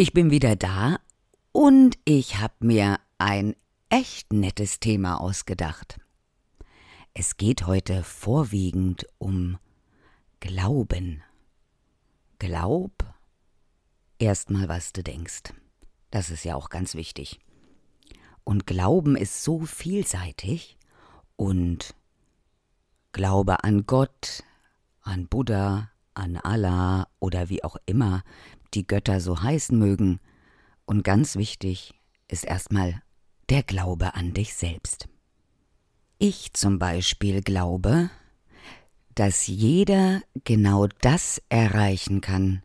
Ich 0.00 0.12
bin 0.12 0.30
wieder 0.30 0.54
da 0.54 1.00
und 1.50 1.98
ich 2.04 2.38
habe 2.38 2.54
mir 2.60 3.00
ein 3.18 3.56
echt 3.88 4.32
nettes 4.32 4.78
Thema 4.78 5.20
ausgedacht. 5.20 5.98
Es 7.14 7.36
geht 7.36 7.66
heute 7.66 8.04
vorwiegend 8.04 9.06
um 9.18 9.58
Glauben. 10.38 11.24
Glaub 12.38 12.92
erstmal, 14.20 14.68
was 14.68 14.92
du 14.92 15.02
denkst. 15.02 15.52
Das 16.12 16.30
ist 16.30 16.44
ja 16.44 16.54
auch 16.54 16.68
ganz 16.68 16.94
wichtig. 16.94 17.40
Und 18.44 18.68
Glauben 18.68 19.16
ist 19.16 19.42
so 19.42 19.62
vielseitig 19.62 20.78
und 21.34 21.96
Glaube 23.10 23.64
an 23.64 23.84
Gott, 23.84 24.44
an 25.02 25.26
Buddha, 25.26 25.90
an 26.14 26.36
Allah 26.36 27.08
oder 27.18 27.48
wie 27.48 27.64
auch 27.64 27.76
immer 27.84 28.22
die 28.74 28.86
Götter 28.86 29.20
so 29.20 29.42
heißen 29.42 29.78
mögen. 29.78 30.20
Und 30.84 31.04
ganz 31.04 31.36
wichtig 31.36 31.94
ist 32.28 32.44
erstmal 32.44 33.02
der 33.48 33.62
Glaube 33.62 34.14
an 34.14 34.34
dich 34.34 34.54
selbst. 34.54 35.08
Ich 36.18 36.52
zum 36.52 36.78
Beispiel 36.78 37.42
glaube, 37.42 38.10
dass 39.14 39.46
jeder 39.46 40.20
genau 40.44 40.86
das 41.00 41.42
erreichen 41.48 42.20
kann, 42.20 42.62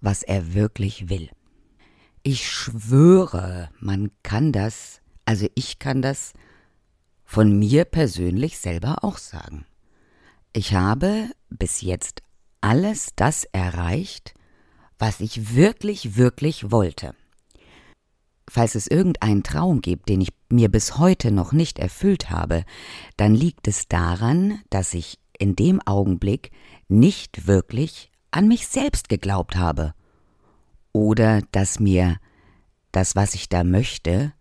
was 0.00 0.22
er 0.22 0.54
wirklich 0.54 1.08
will. 1.08 1.30
Ich 2.22 2.50
schwöre, 2.50 3.70
man 3.78 4.10
kann 4.22 4.52
das, 4.52 5.00
also 5.24 5.46
ich 5.54 5.78
kann 5.78 6.02
das 6.02 6.32
von 7.24 7.58
mir 7.58 7.84
persönlich 7.84 8.58
selber 8.58 9.04
auch 9.04 9.18
sagen. 9.18 9.64
Ich 10.52 10.74
habe 10.74 11.30
bis 11.48 11.80
jetzt 11.80 12.22
alles 12.60 13.10
das 13.16 13.44
erreicht, 13.44 14.34
was 15.00 15.20
ich 15.20 15.56
wirklich, 15.56 16.16
wirklich 16.16 16.70
wollte. 16.70 17.14
Falls 18.48 18.74
es 18.74 18.86
irgendeinen 18.86 19.42
Traum 19.42 19.80
gibt, 19.80 20.08
den 20.08 20.20
ich 20.20 20.28
mir 20.50 20.68
bis 20.68 20.98
heute 20.98 21.30
noch 21.30 21.52
nicht 21.52 21.78
erfüllt 21.78 22.30
habe, 22.30 22.64
dann 23.16 23.34
liegt 23.34 23.66
es 23.66 23.88
daran, 23.88 24.60
dass 24.68 24.92
ich 24.92 25.18
in 25.38 25.56
dem 25.56 25.80
Augenblick 25.80 26.50
nicht 26.88 27.46
wirklich 27.46 28.10
an 28.30 28.46
mich 28.46 28.68
selbst 28.68 29.08
geglaubt 29.08 29.56
habe. 29.56 29.94
Oder 30.92 31.42
dass 31.52 31.80
mir 31.80 32.18
das, 32.92 33.16
was 33.16 33.34
ich 33.34 33.48
da 33.48 33.64
möchte, 33.64 34.34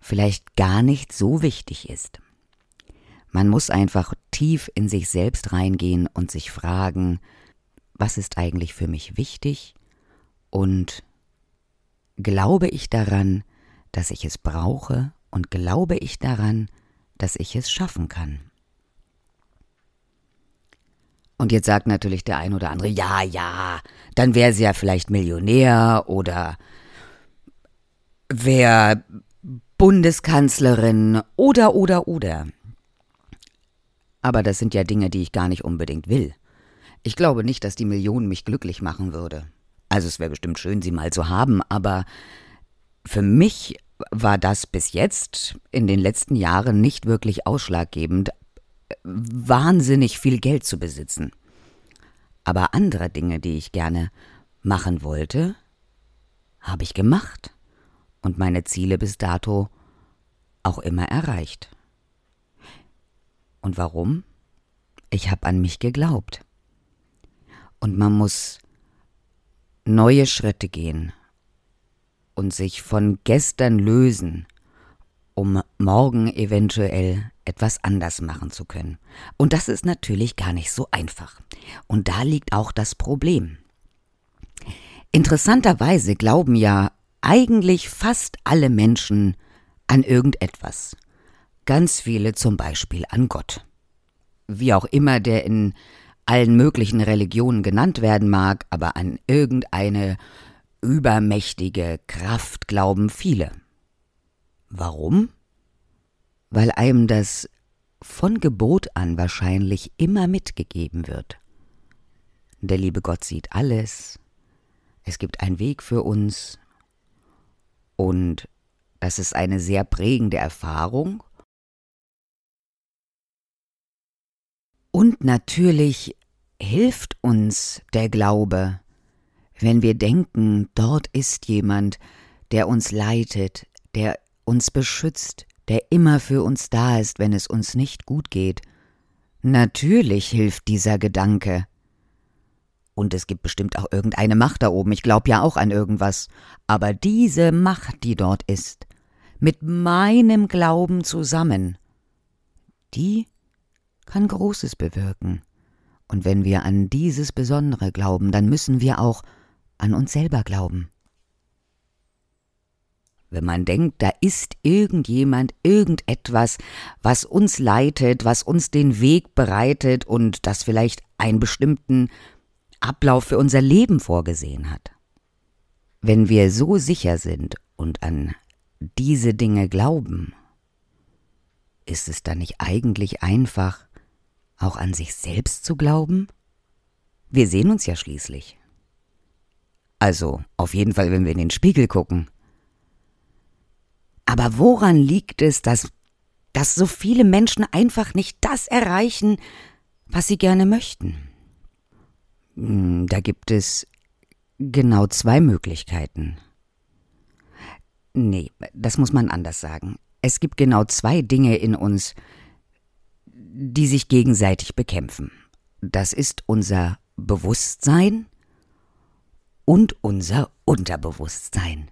vielleicht 0.00 0.56
gar 0.56 0.82
nicht 0.82 1.12
so 1.12 1.42
wichtig 1.42 1.88
ist. 1.88 2.18
Man 3.30 3.48
muss 3.48 3.70
einfach 3.70 4.14
tief 4.32 4.68
in 4.74 4.88
sich 4.88 5.08
selbst 5.08 5.52
reingehen 5.52 6.08
und 6.12 6.30
sich 6.30 6.50
fragen, 6.50 7.20
was 7.94 8.18
ist 8.18 8.36
eigentlich 8.36 8.74
für 8.74 8.88
mich 8.88 9.16
wichtig 9.16 9.75
und 10.50 11.02
glaube 12.16 12.68
ich 12.68 12.88
daran, 12.88 13.44
dass 13.92 14.10
ich 14.10 14.24
es 14.24 14.38
brauche 14.38 15.12
und 15.30 15.50
glaube 15.50 15.96
ich 15.96 16.18
daran, 16.18 16.68
dass 17.18 17.36
ich 17.36 17.56
es 17.56 17.70
schaffen 17.70 18.08
kann. 18.08 18.40
Und 21.38 21.52
jetzt 21.52 21.66
sagt 21.66 21.86
natürlich 21.86 22.24
der 22.24 22.38
ein 22.38 22.54
oder 22.54 22.70
andere, 22.70 22.88
ja, 22.88 23.22
ja, 23.22 23.80
dann 24.14 24.34
wäre 24.34 24.52
sie 24.52 24.62
ja 24.62 24.72
vielleicht 24.72 25.10
Millionär 25.10 26.04
oder 26.06 26.56
wäre 28.28 29.04
Bundeskanzlerin 29.78 31.20
oder 31.36 31.74
oder 31.74 32.08
oder. 32.08 32.46
Aber 34.22 34.42
das 34.42 34.58
sind 34.58 34.74
ja 34.74 34.82
Dinge, 34.82 35.10
die 35.10 35.22
ich 35.22 35.32
gar 35.32 35.48
nicht 35.48 35.64
unbedingt 35.64 36.08
will. 36.08 36.34
Ich 37.02 37.14
glaube 37.14 37.44
nicht, 37.44 37.62
dass 37.62 37.76
die 37.76 37.84
Million 37.84 38.26
mich 38.26 38.44
glücklich 38.44 38.80
machen 38.82 39.12
würde. 39.12 39.46
Also 39.88 40.08
es 40.08 40.18
wäre 40.18 40.30
bestimmt 40.30 40.58
schön, 40.58 40.82
sie 40.82 40.90
mal 40.90 41.12
zu 41.12 41.28
haben, 41.28 41.62
aber 41.68 42.04
für 43.06 43.22
mich 43.22 43.76
war 44.10 44.38
das 44.38 44.66
bis 44.66 44.92
jetzt 44.92 45.58
in 45.70 45.86
den 45.86 45.98
letzten 45.98 46.36
Jahren 46.36 46.80
nicht 46.80 47.06
wirklich 47.06 47.46
ausschlaggebend, 47.46 48.30
wahnsinnig 49.04 50.18
viel 50.18 50.38
Geld 50.38 50.64
zu 50.64 50.78
besitzen. 50.78 51.30
Aber 52.44 52.74
andere 52.74 53.10
Dinge, 53.10 53.40
die 53.40 53.56
ich 53.56 53.72
gerne 53.72 54.10
machen 54.62 55.02
wollte, 55.02 55.54
habe 56.60 56.82
ich 56.82 56.94
gemacht 56.94 57.54
und 58.22 58.38
meine 58.38 58.64
Ziele 58.64 58.98
bis 58.98 59.18
dato 59.18 59.68
auch 60.62 60.78
immer 60.78 61.04
erreicht. 61.04 61.70
Und 63.60 63.76
warum? 63.76 64.24
Ich 65.10 65.30
habe 65.30 65.46
an 65.46 65.60
mich 65.60 65.78
geglaubt. 65.78 66.40
Und 67.78 67.96
man 67.96 68.12
muss 68.12 68.58
neue 69.86 70.26
Schritte 70.26 70.68
gehen 70.68 71.12
und 72.34 72.54
sich 72.54 72.82
von 72.82 73.18
gestern 73.24 73.78
lösen, 73.78 74.46
um 75.34 75.62
morgen 75.78 76.32
eventuell 76.32 77.30
etwas 77.44 77.82
anders 77.82 78.20
machen 78.20 78.50
zu 78.50 78.64
können. 78.64 78.98
Und 79.36 79.52
das 79.52 79.68
ist 79.68 79.86
natürlich 79.86 80.36
gar 80.36 80.52
nicht 80.52 80.72
so 80.72 80.88
einfach. 80.90 81.40
Und 81.86 82.08
da 82.08 82.22
liegt 82.22 82.52
auch 82.52 82.72
das 82.72 82.94
Problem. 82.94 83.58
Interessanterweise 85.12 86.16
glauben 86.16 86.56
ja 86.56 86.92
eigentlich 87.20 87.88
fast 87.88 88.36
alle 88.44 88.68
Menschen 88.68 89.36
an 89.86 90.02
irgendetwas. 90.02 90.96
Ganz 91.64 92.00
viele 92.00 92.34
zum 92.34 92.56
Beispiel 92.56 93.04
an 93.08 93.28
Gott. 93.28 93.64
Wie 94.46 94.74
auch 94.74 94.84
immer 94.84 95.20
der 95.20 95.44
in 95.44 95.74
allen 96.26 96.56
möglichen 96.56 97.00
Religionen 97.00 97.62
genannt 97.62 98.02
werden 98.02 98.28
mag, 98.28 98.66
aber 98.70 98.96
an 98.96 99.18
irgendeine 99.26 100.16
übermächtige 100.82 102.00
Kraft 102.06 102.68
glauben 102.68 103.10
viele. 103.10 103.52
Warum? 104.68 105.30
Weil 106.50 106.70
einem 106.72 107.06
das 107.06 107.48
von 108.02 108.40
Gebot 108.40 108.88
an 108.94 109.16
wahrscheinlich 109.16 109.92
immer 109.96 110.26
mitgegeben 110.26 111.06
wird. 111.06 111.38
Der 112.60 112.78
liebe 112.78 113.00
Gott 113.00 113.24
sieht 113.24 113.52
alles, 113.52 114.18
es 115.04 115.18
gibt 115.18 115.40
einen 115.40 115.58
Weg 115.58 115.82
für 115.82 116.02
uns, 116.02 116.58
und 117.96 118.48
das 119.00 119.18
ist 119.18 119.34
eine 119.34 119.58
sehr 119.58 119.84
prägende 119.84 120.36
Erfahrung 120.36 121.22
Und 124.96 125.22
natürlich 125.22 126.16
hilft 126.58 127.18
uns 127.20 127.82
der 127.92 128.08
Glaube, 128.08 128.80
wenn 129.60 129.82
wir 129.82 129.92
denken, 129.92 130.70
dort 130.74 131.08
ist 131.08 131.48
jemand, 131.48 131.98
der 132.50 132.66
uns 132.66 132.92
leitet, 132.92 133.66
der 133.94 134.18
uns 134.46 134.70
beschützt, 134.70 135.44
der 135.68 135.82
immer 135.90 136.18
für 136.18 136.42
uns 136.42 136.70
da 136.70 136.98
ist, 136.98 137.18
wenn 137.18 137.34
es 137.34 137.46
uns 137.46 137.74
nicht 137.74 138.06
gut 138.06 138.30
geht. 138.30 138.62
Natürlich 139.42 140.28
hilft 140.28 140.66
dieser 140.66 140.98
Gedanke. 140.98 141.66
Und 142.94 143.12
es 143.12 143.26
gibt 143.26 143.42
bestimmt 143.42 143.78
auch 143.78 143.88
irgendeine 143.92 144.34
Macht 144.34 144.62
da 144.62 144.70
oben, 144.70 144.92
ich 144.92 145.02
glaube 145.02 145.28
ja 145.28 145.42
auch 145.42 145.58
an 145.58 145.70
irgendwas. 145.70 146.28
Aber 146.66 146.94
diese 146.94 147.52
Macht, 147.52 148.02
die 148.02 148.14
dort 148.14 148.44
ist, 148.44 148.86
mit 149.40 149.62
meinem 149.62 150.48
Glauben 150.48 151.04
zusammen, 151.04 151.76
die 152.94 153.26
kann 154.06 154.28
Großes 154.28 154.76
bewirken. 154.76 155.42
Und 156.08 156.24
wenn 156.24 156.44
wir 156.44 156.62
an 156.62 156.88
dieses 156.88 157.32
Besondere 157.32 157.92
glauben, 157.92 158.32
dann 158.32 158.48
müssen 158.48 158.80
wir 158.80 159.00
auch 159.00 159.22
an 159.78 159.92
uns 159.92 160.12
selber 160.12 160.42
glauben. 160.42 160.88
Wenn 163.28 163.44
man 163.44 163.64
denkt, 163.64 164.02
da 164.02 164.12
ist 164.20 164.54
irgendjemand, 164.62 165.52
irgendetwas, 165.62 166.58
was 167.02 167.24
uns 167.24 167.58
leitet, 167.58 168.24
was 168.24 168.42
uns 168.42 168.70
den 168.70 169.00
Weg 169.00 169.34
bereitet 169.34 170.04
und 170.04 170.46
das 170.46 170.62
vielleicht 170.62 171.02
einen 171.18 171.40
bestimmten 171.40 172.08
Ablauf 172.80 173.24
für 173.24 173.38
unser 173.38 173.60
Leben 173.60 173.98
vorgesehen 173.98 174.70
hat. 174.70 174.92
Wenn 176.00 176.28
wir 176.28 176.52
so 176.52 176.76
sicher 176.76 177.18
sind 177.18 177.56
und 177.74 178.02
an 178.02 178.34
diese 178.98 179.34
Dinge 179.34 179.68
glauben, 179.68 180.34
ist 181.84 182.08
es 182.08 182.22
dann 182.22 182.38
nicht 182.38 182.56
eigentlich 182.58 183.22
einfach, 183.22 183.85
auch 184.58 184.76
an 184.76 184.94
sich 184.94 185.14
selbst 185.14 185.64
zu 185.64 185.76
glauben? 185.76 186.28
Wir 187.30 187.48
sehen 187.48 187.70
uns 187.70 187.86
ja 187.86 187.96
schließlich. 187.96 188.58
Also, 189.98 190.42
auf 190.56 190.74
jeden 190.74 190.92
Fall, 190.92 191.10
wenn 191.10 191.24
wir 191.24 191.32
in 191.32 191.38
den 191.38 191.50
Spiegel 191.50 191.88
gucken. 191.88 192.28
Aber 194.26 194.58
woran 194.58 194.96
liegt 194.96 195.40
es, 195.40 195.62
dass, 195.62 195.88
dass 196.52 196.74
so 196.74 196.86
viele 196.86 197.24
Menschen 197.24 197.64
einfach 197.70 198.14
nicht 198.14 198.38
das 198.40 198.66
erreichen, 198.66 199.36
was 200.06 200.26
sie 200.26 200.38
gerne 200.38 200.66
möchten? 200.66 201.16
Hm, 202.56 203.06
da 203.06 203.20
gibt 203.20 203.50
es 203.50 203.86
genau 204.58 205.06
zwei 205.06 205.40
Möglichkeiten. 205.40 206.36
Nee, 208.14 208.50
das 208.72 208.98
muss 208.98 209.12
man 209.12 209.28
anders 209.28 209.60
sagen. 209.60 209.96
Es 210.22 210.40
gibt 210.40 210.56
genau 210.56 210.84
zwei 210.84 211.22
Dinge 211.22 211.56
in 211.56 211.74
uns, 211.74 212.14
die 213.58 213.86
sich 213.86 214.08
gegenseitig 214.08 214.76
bekämpfen. 214.76 215.30
Das 215.80 216.12
ist 216.12 216.42
unser 216.46 216.98
Bewusstsein 217.16 218.26
und 219.64 219.96
unser 220.02 220.50
Unterbewusstsein. 220.66 221.90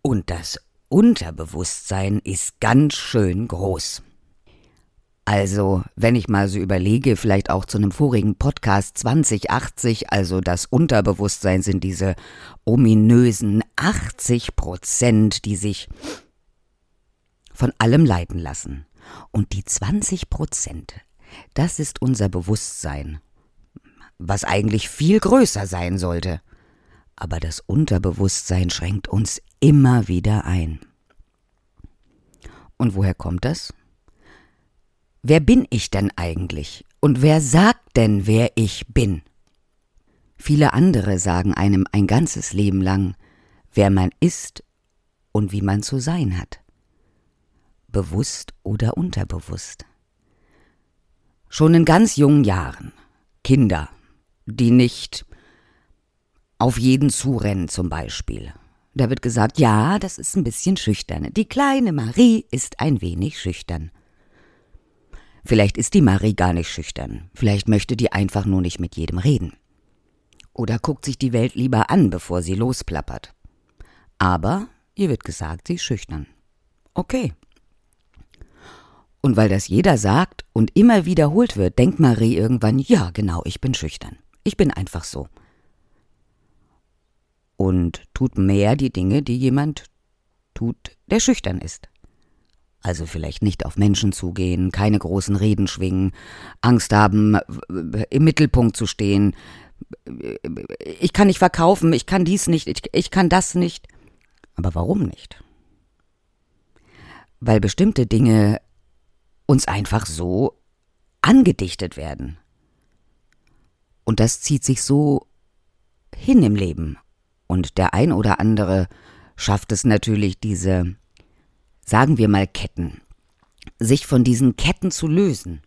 Und 0.00 0.30
das 0.30 0.58
Unterbewusstsein 0.88 2.20
ist 2.24 2.60
ganz 2.60 2.94
schön 2.94 3.46
groß. 3.46 4.02
Also, 5.26 5.82
wenn 5.94 6.14
ich 6.14 6.28
mal 6.28 6.48
so 6.48 6.58
überlege, 6.58 7.16
vielleicht 7.16 7.50
auch 7.50 7.66
zu 7.66 7.76
einem 7.76 7.92
vorigen 7.92 8.36
Podcast 8.36 8.96
2080, 8.96 10.10
also 10.10 10.40
das 10.40 10.64
Unterbewusstsein 10.64 11.60
sind 11.60 11.84
diese 11.84 12.14
ominösen 12.64 13.62
80 13.76 14.56
Prozent, 14.56 15.44
die 15.44 15.56
sich 15.56 15.90
von 17.52 17.74
allem 17.76 18.06
leiten 18.06 18.38
lassen. 18.38 18.86
Und 19.30 19.52
die 19.52 19.64
20 19.64 20.30
Prozent, 20.30 20.94
das 21.54 21.78
ist 21.78 22.00
unser 22.02 22.28
Bewusstsein, 22.28 23.20
was 24.18 24.44
eigentlich 24.44 24.88
viel 24.88 25.20
größer 25.20 25.66
sein 25.66 25.98
sollte. 25.98 26.40
Aber 27.16 27.40
das 27.40 27.60
Unterbewusstsein 27.60 28.70
schränkt 28.70 29.08
uns 29.08 29.42
immer 29.60 30.08
wieder 30.08 30.44
ein. 30.44 30.80
Und 32.76 32.94
woher 32.94 33.14
kommt 33.14 33.44
das? 33.44 33.74
Wer 35.22 35.40
bin 35.40 35.66
ich 35.70 35.90
denn 35.90 36.12
eigentlich? 36.16 36.84
Und 37.00 37.22
wer 37.22 37.40
sagt 37.40 37.96
denn, 37.96 38.26
wer 38.26 38.52
ich 38.54 38.86
bin? 38.88 39.22
Viele 40.36 40.72
andere 40.72 41.18
sagen 41.18 41.54
einem 41.54 41.86
ein 41.90 42.06
ganzes 42.06 42.52
Leben 42.52 42.80
lang, 42.80 43.16
wer 43.72 43.90
man 43.90 44.10
ist 44.20 44.62
und 45.32 45.50
wie 45.52 45.62
man 45.62 45.82
zu 45.82 45.98
sein 45.98 46.38
hat. 46.38 46.60
Bewusst 47.88 48.52
oder 48.62 48.96
unterbewusst. 48.96 49.84
Schon 51.48 51.74
in 51.74 51.84
ganz 51.84 52.16
jungen 52.16 52.44
Jahren. 52.44 52.92
Kinder, 53.42 53.88
die 54.46 54.70
nicht 54.70 55.24
auf 56.58 56.78
jeden 56.78 57.08
zurennen 57.10 57.68
zum 57.68 57.88
Beispiel. 57.88 58.52
Da 58.94 59.08
wird 59.08 59.22
gesagt, 59.22 59.58
ja, 59.58 59.98
das 59.98 60.18
ist 60.18 60.36
ein 60.36 60.44
bisschen 60.44 60.76
schüchtern. 60.76 61.28
Die 61.32 61.48
kleine 61.48 61.92
Marie 61.92 62.44
ist 62.50 62.80
ein 62.80 63.00
wenig 63.00 63.40
schüchtern. 63.40 63.90
Vielleicht 65.44 65.78
ist 65.78 65.94
die 65.94 66.02
Marie 66.02 66.34
gar 66.34 66.52
nicht 66.52 66.70
schüchtern. 66.70 67.30
Vielleicht 67.32 67.68
möchte 67.68 67.96
die 67.96 68.12
einfach 68.12 68.44
nur 68.44 68.60
nicht 68.60 68.80
mit 68.80 68.96
jedem 68.96 69.18
reden. 69.18 69.54
Oder 70.52 70.78
guckt 70.78 71.04
sich 71.04 71.16
die 71.16 71.32
Welt 71.32 71.54
lieber 71.54 71.90
an, 71.90 72.10
bevor 72.10 72.42
sie 72.42 72.54
losplappert. 72.54 73.34
Aber 74.18 74.68
ihr 74.94 75.08
wird 75.08 75.24
gesagt, 75.24 75.68
sie 75.68 75.76
ist 75.76 75.84
schüchtern. 75.84 76.26
Okay. 76.92 77.32
Und 79.20 79.36
weil 79.36 79.48
das 79.48 79.68
jeder 79.68 79.98
sagt 79.98 80.44
und 80.52 80.76
immer 80.76 81.04
wiederholt 81.04 81.56
wird, 81.56 81.78
denkt 81.78 81.98
Marie 81.98 82.36
irgendwann, 82.36 82.78
ja, 82.78 83.10
genau, 83.12 83.42
ich 83.44 83.60
bin 83.60 83.74
schüchtern. 83.74 84.16
Ich 84.44 84.56
bin 84.56 84.70
einfach 84.70 85.04
so. 85.04 85.28
Und 87.56 88.02
tut 88.14 88.38
mehr 88.38 88.76
die 88.76 88.92
Dinge, 88.92 89.22
die 89.22 89.36
jemand 89.36 89.84
tut, 90.54 90.76
der 91.06 91.20
schüchtern 91.20 91.58
ist. 91.58 91.88
Also 92.80 93.06
vielleicht 93.06 93.42
nicht 93.42 93.66
auf 93.66 93.76
Menschen 93.76 94.12
zugehen, 94.12 94.70
keine 94.70 94.98
großen 94.98 95.34
Reden 95.34 95.66
schwingen, 95.66 96.12
Angst 96.60 96.92
haben, 96.92 97.36
im 98.10 98.24
Mittelpunkt 98.24 98.76
zu 98.76 98.86
stehen. 98.86 99.34
Ich 101.00 101.12
kann 101.12 101.26
nicht 101.26 101.40
verkaufen, 101.40 101.92
ich 101.92 102.06
kann 102.06 102.24
dies 102.24 102.46
nicht, 102.46 102.68
ich, 102.68 102.82
ich 102.92 103.10
kann 103.10 103.28
das 103.28 103.56
nicht. 103.56 103.88
Aber 104.54 104.76
warum 104.76 105.02
nicht? 105.02 105.42
Weil 107.40 107.60
bestimmte 107.60 108.06
Dinge 108.06 108.60
uns 109.48 109.66
einfach 109.66 110.06
so 110.06 110.60
angedichtet 111.22 111.96
werden. 111.96 112.38
Und 114.04 114.20
das 114.20 114.40
zieht 114.40 114.62
sich 114.62 114.82
so 114.82 115.26
hin 116.14 116.42
im 116.42 116.54
Leben. 116.54 116.98
Und 117.46 117.78
der 117.78 117.94
ein 117.94 118.12
oder 118.12 118.40
andere 118.40 118.88
schafft 119.36 119.72
es 119.72 119.84
natürlich, 119.84 120.38
diese 120.38 120.96
sagen 121.84 122.18
wir 122.18 122.28
mal 122.28 122.46
Ketten, 122.46 123.00
sich 123.78 124.06
von 124.06 124.22
diesen 124.22 124.56
Ketten 124.56 124.90
zu 124.90 125.08
lösen. 125.08 125.62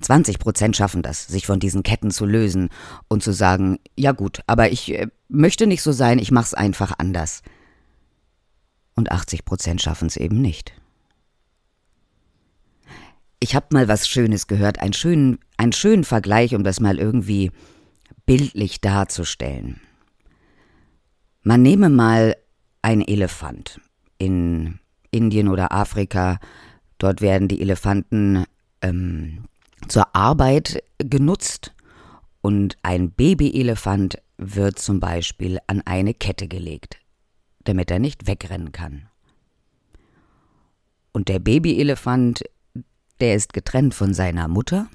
20 0.00 0.38
Prozent 0.38 0.76
schaffen 0.76 1.02
das, 1.02 1.26
sich 1.26 1.46
von 1.46 1.60
diesen 1.60 1.82
Ketten 1.82 2.10
zu 2.10 2.24
lösen 2.24 2.70
und 3.08 3.22
zu 3.22 3.32
sagen, 3.32 3.78
ja 3.96 4.12
gut, 4.12 4.40
aber 4.46 4.72
ich 4.72 4.92
äh, 4.92 5.08
möchte 5.28 5.66
nicht 5.66 5.82
so 5.82 5.92
sein, 5.92 6.18
ich 6.18 6.32
mach's 6.32 6.54
einfach 6.54 6.94
anders. 6.98 7.42
Und 8.94 9.12
80 9.12 9.44
Prozent 9.44 9.82
schaffen 9.82 10.08
es 10.08 10.16
eben 10.16 10.40
nicht. 10.40 10.72
Ich 13.42 13.56
habe 13.56 13.66
mal 13.70 13.88
was 13.88 14.06
Schönes 14.06 14.46
gehört, 14.46 14.78
einen 14.78 14.92
schönen, 14.92 15.40
einen 15.56 15.72
schönen 15.72 16.04
Vergleich, 16.04 16.54
um 16.54 16.62
das 16.62 16.78
mal 16.78 17.00
irgendwie 17.00 17.50
bildlich 18.24 18.80
darzustellen. 18.80 19.80
Man 21.42 21.60
nehme 21.60 21.88
mal 21.88 22.36
einen 22.82 23.02
Elefant 23.02 23.80
in 24.16 24.78
Indien 25.10 25.48
oder 25.48 25.72
Afrika. 25.72 26.38
Dort 26.98 27.20
werden 27.20 27.48
die 27.48 27.60
Elefanten 27.60 28.44
ähm, 28.80 29.46
zur 29.88 30.14
Arbeit 30.14 30.84
genutzt 30.98 31.74
und 32.42 32.76
ein 32.84 33.10
Babyelefant 33.10 34.22
wird 34.38 34.78
zum 34.78 35.00
Beispiel 35.00 35.58
an 35.66 35.82
eine 35.84 36.14
Kette 36.14 36.46
gelegt, 36.46 37.00
damit 37.64 37.90
er 37.90 37.98
nicht 37.98 38.28
wegrennen 38.28 38.70
kann. 38.70 39.08
Und 41.10 41.28
der 41.28 41.40
Babyelefant, 41.40 42.44
der 43.22 43.36
ist 43.36 43.52
getrennt 43.52 43.94
von 43.94 44.14
seiner 44.14 44.48
Mutter 44.48 44.88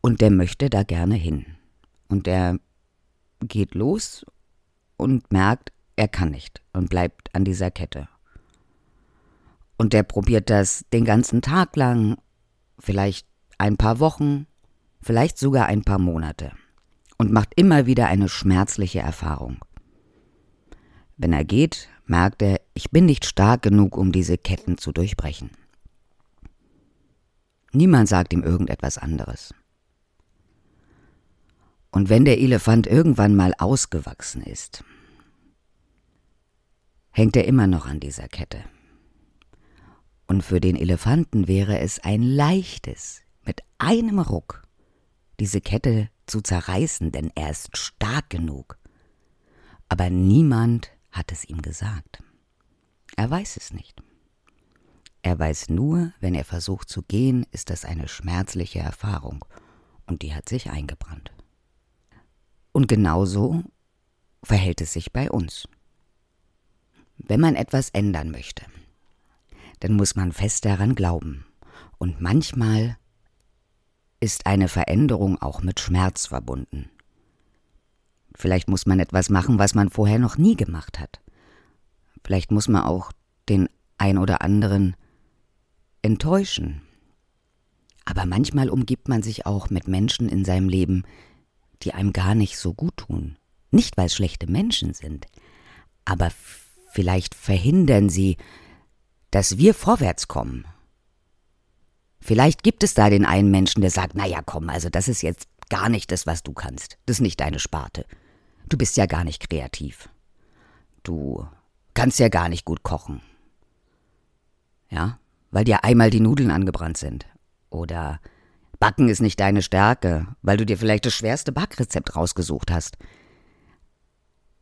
und 0.00 0.20
der 0.20 0.32
möchte 0.32 0.68
da 0.68 0.82
gerne 0.82 1.14
hin. 1.14 1.46
Und 2.08 2.26
der 2.26 2.58
geht 3.40 3.76
los 3.76 4.26
und 4.96 5.32
merkt, 5.32 5.72
er 5.94 6.08
kann 6.08 6.30
nicht 6.30 6.62
und 6.72 6.90
bleibt 6.90 7.32
an 7.32 7.44
dieser 7.44 7.70
Kette. 7.70 8.08
Und 9.76 9.92
der 9.92 10.02
probiert 10.02 10.50
das 10.50 10.84
den 10.92 11.04
ganzen 11.04 11.42
Tag 11.42 11.76
lang, 11.76 12.16
vielleicht 12.80 13.28
ein 13.56 13.76
paar 13.76 14.00
Wochen, 14.00 14.48
vielleicht 15.00 15.38
sogar 15.38 15.66
ein 15.66 15.84
paar 15.84 16.00
Monate 16.00 16.50
und 17.18 17.30
macht 17.30 17.52
immer 17.54 17.86
wieder 17.86 18.08
eine 18.08 18.28
schmerzliche 18.28 18.98
Erfahrung. 18.98 19.58
Wenn 21.16 21.32
er 21.32 21.44
geht, 21.44 21.88
merkt 22.04 22.42
er, 22.42 22.60
ich 22.74 22.90
bin 22.90 23.06
nicht 23.06 23.26
stark 23.26 23.62
genug, 23.62 23.96
um 23.96 24.10
diese 24.10 24.38
Ketten 24.38 24.76
zu 24.76 24.90
durchbrechen. 24.90 25.50
Niemand 27.72 28.08
sagt 28.08 28.32
ihm 28.32 28.42
irgendetwas 28.42 28.98
anderes. 28.98 29.54
Und 31.90 32.08
wenn 32.08 32.24
der 32.24 32.38
Elefant 32.38 32.86
irgendwann 32.86 33.34
mal 33.34 33.54
ausgewachsen 33.58 34.42
ist, 34.42 34.84
hängt 37.10 37.36
er 37.36 37.44
immer 37.44 37.66
noch 37.66 37.86
an 37.86 38.00
dieser 38.00 38.28
Kette. 38.28 38.64
Und 40.26 40.42
für 40.42 40.60
den 40.60 40.76
Elefanten 40.76 41.48
wäre 41.48 41.78
es 41.78 41.98
ein 41.98 42.22
leichtes, 42.22 43.20
mit 43.44 43.60
einem 43.78 44.18
Ruck 44.18 44.62
diese 45.40 45.60
Kette 45.60 46.08
zu 46.26 46.40
zerreißen, 46.40 47.12
denn 47.12 47.30
er 47.34 47.50
ist 47.50 47.76
stark 47.76 48.30
genug. 48.30 48.78
Aber 49.88 50.08
niemand 50.08 50.90
hat 51.10 51.32
es 51.32 51.44
ihm 51.44 51.60
gesagt. 51.60 52.22
Er 53.16 53.30
weiß 53.30 53.56
es 53.56 53.72
nicht. 53.72 54.02
Er 55.22 55.38
weiß 55.38 55.70
nur, 55.70 56.12
wenn 56.20 56.34
er 56.34 56.44
versucht 56.44 56.88
zu 56.88 57.02
gehen, 57.02 57.46
ist 57.52 57.70
das 57.70 57.84
eine 57.84 58.08
schmerzliche 58.08 58.80
Erfahrung, 58.80 59.44
und 60.06 60.22
die 60.22 60.34
hat 60.34 60.48
sich 60.48 60.70
eingebrannt. 60.70 61.30
Und 62.72 62.88
genauso 62.88 63.62
verhält 64.42 64.80
es 64.80 64.92
sich 64.92 65.12
bei 65.12 65.30
uns. 65.30 65.68
Wenn 67.18 67.40
man 67.40 67.54
etwas 67.54 67.90
ändern 67.90 68.32
möchte, 68.32 68.64
dann 69.80 69.92
muss 69.94 70.16
man 70.16 70.32
fest 70.32 70.64
daran 70.64 70.94
glauben. 70.94 71.46
Und 71.98 72.20
manchmal 72.20 72.96
ist 74.18 74.46
eine 74.46 74.68
Veränderung 74.68 75.40
auch 75.40 75.62
mit 75.62 75.78
Schmerz 75.78 76.26
verbunden. 76.26 76.90
Vielleicht 78.34 78.68
muss 78.68 78.86
man 78.86 78.98
etwas 78.98 79.30
machen, 79.30 79.58
was 79.58 79.74
man 79.74 79.88
vorher 79.88 80.18
noch 80.18 80.36
nie 80.36 80.56
gemacht 80.56 80.98
hat. 80.98 81.20
Vielleicht 82.24 82.50
muss 82.50 82.66
man 82.66 82.82
auch 82.82 83.12
den 83.48 83.68
ein 83.98 84.18
oder 84.18 84.42
anderen 84.42 84.96
enttäuschen. 86.02 86.82
Aber 88.04 88.26
manchmal 88.26 88.68
umgibt 88.68 89.08
man 89.08 89.22
sich 89.22 89.46
auch 89.46 89.70
mit 89.70 89.88
Menschen 89.88 90.28
in 90.28 90.44
seinem 90.44 90.68
Leben, 90.68 91.04
die 91.82 91.94
einem 91.94 92.12
gar 92.12 92.34
nicht 92.34 92.58
so 92.58 92.74
gut 92.74 92.96
tun. 92.96 93.36
Nicht, 93.70 93.96
weil 93.96 94.06
es 94.06 94.14
schlechte 94.14 94.46
Menschen 94.46 94.92
sind, 94.92 95.26
aber 96.04 96.30
vielleicht 96.90 97.34
verhindern 97.34 98.08
sie, 98.08 98.36
dass 99.30 99.56
wir 99.56 99.72
vorwärts 99.72 100.28
kommen. 100.28 100.66
Vielleicht 102.20 102.62
gibt 102.62 102.84
es 102.84 102.94
da 102.94 103.08
den 103.08 103.24
einen 103.24 103.50
Menschen, 103.50 103.80
der 103.80 103.90
sagt, 103.90 104.14
na 104.14 104.26
ja, 104.26 104.42
komm, 104.42 104.68
also 104.68 104.90
das 104.90 105.08
ist 105.08 105.22
jetzt 105.22 105.48
gar 105.70 105.88
nicht 105.88 106.12
das, 106.12 106.26
was 106.26 106.42
du 106.42 106.52
kannst. 106.52 106.98
Das 107.06 107.16
ist 107.16 107.22
nicht 107.22 107.40
deine 107.40 107.58
Sparte. 107.58 108.04
Du 108.68 108.76
bist 108.76 108.96
ja 108.96 109.06
gar 109.06 109.24
nicht 109.24 109.48
kreativ. 109.48 110.08
Du 111.02 111.48
kannst 111.94 112.18
ja 112.18 112.28
gar 112.28 112.48
nicht 112.48 112.64
gut 112.64 112.82
kochen. 112.82 113.22
Ja, 114.90 115.18
weil 115.52 115.64
dir 115.64 115.84
einmal 115.84 116.10
die 116.10 116.20
Nudeln 116.20 116.50
angebrannt 116.50 116.96
sind. 116.96 117.26
Oder 117.70 118.20
Backen 118.80 119.08
ist 119.08 119.20
nicht 119.20 119.38
deine 119.38 119.62
Stärke, 119.62 120.26
weil 120.42 120.56
du 120.56 120.66
dir 120.66 120.76
vielleicht 120.76 121.06
das 121.06 121.14
schwerste 121.14 121.52
Backrezept 121.52 122.16
rausgesucht 122.16 122.72
hast. 122.72 122.96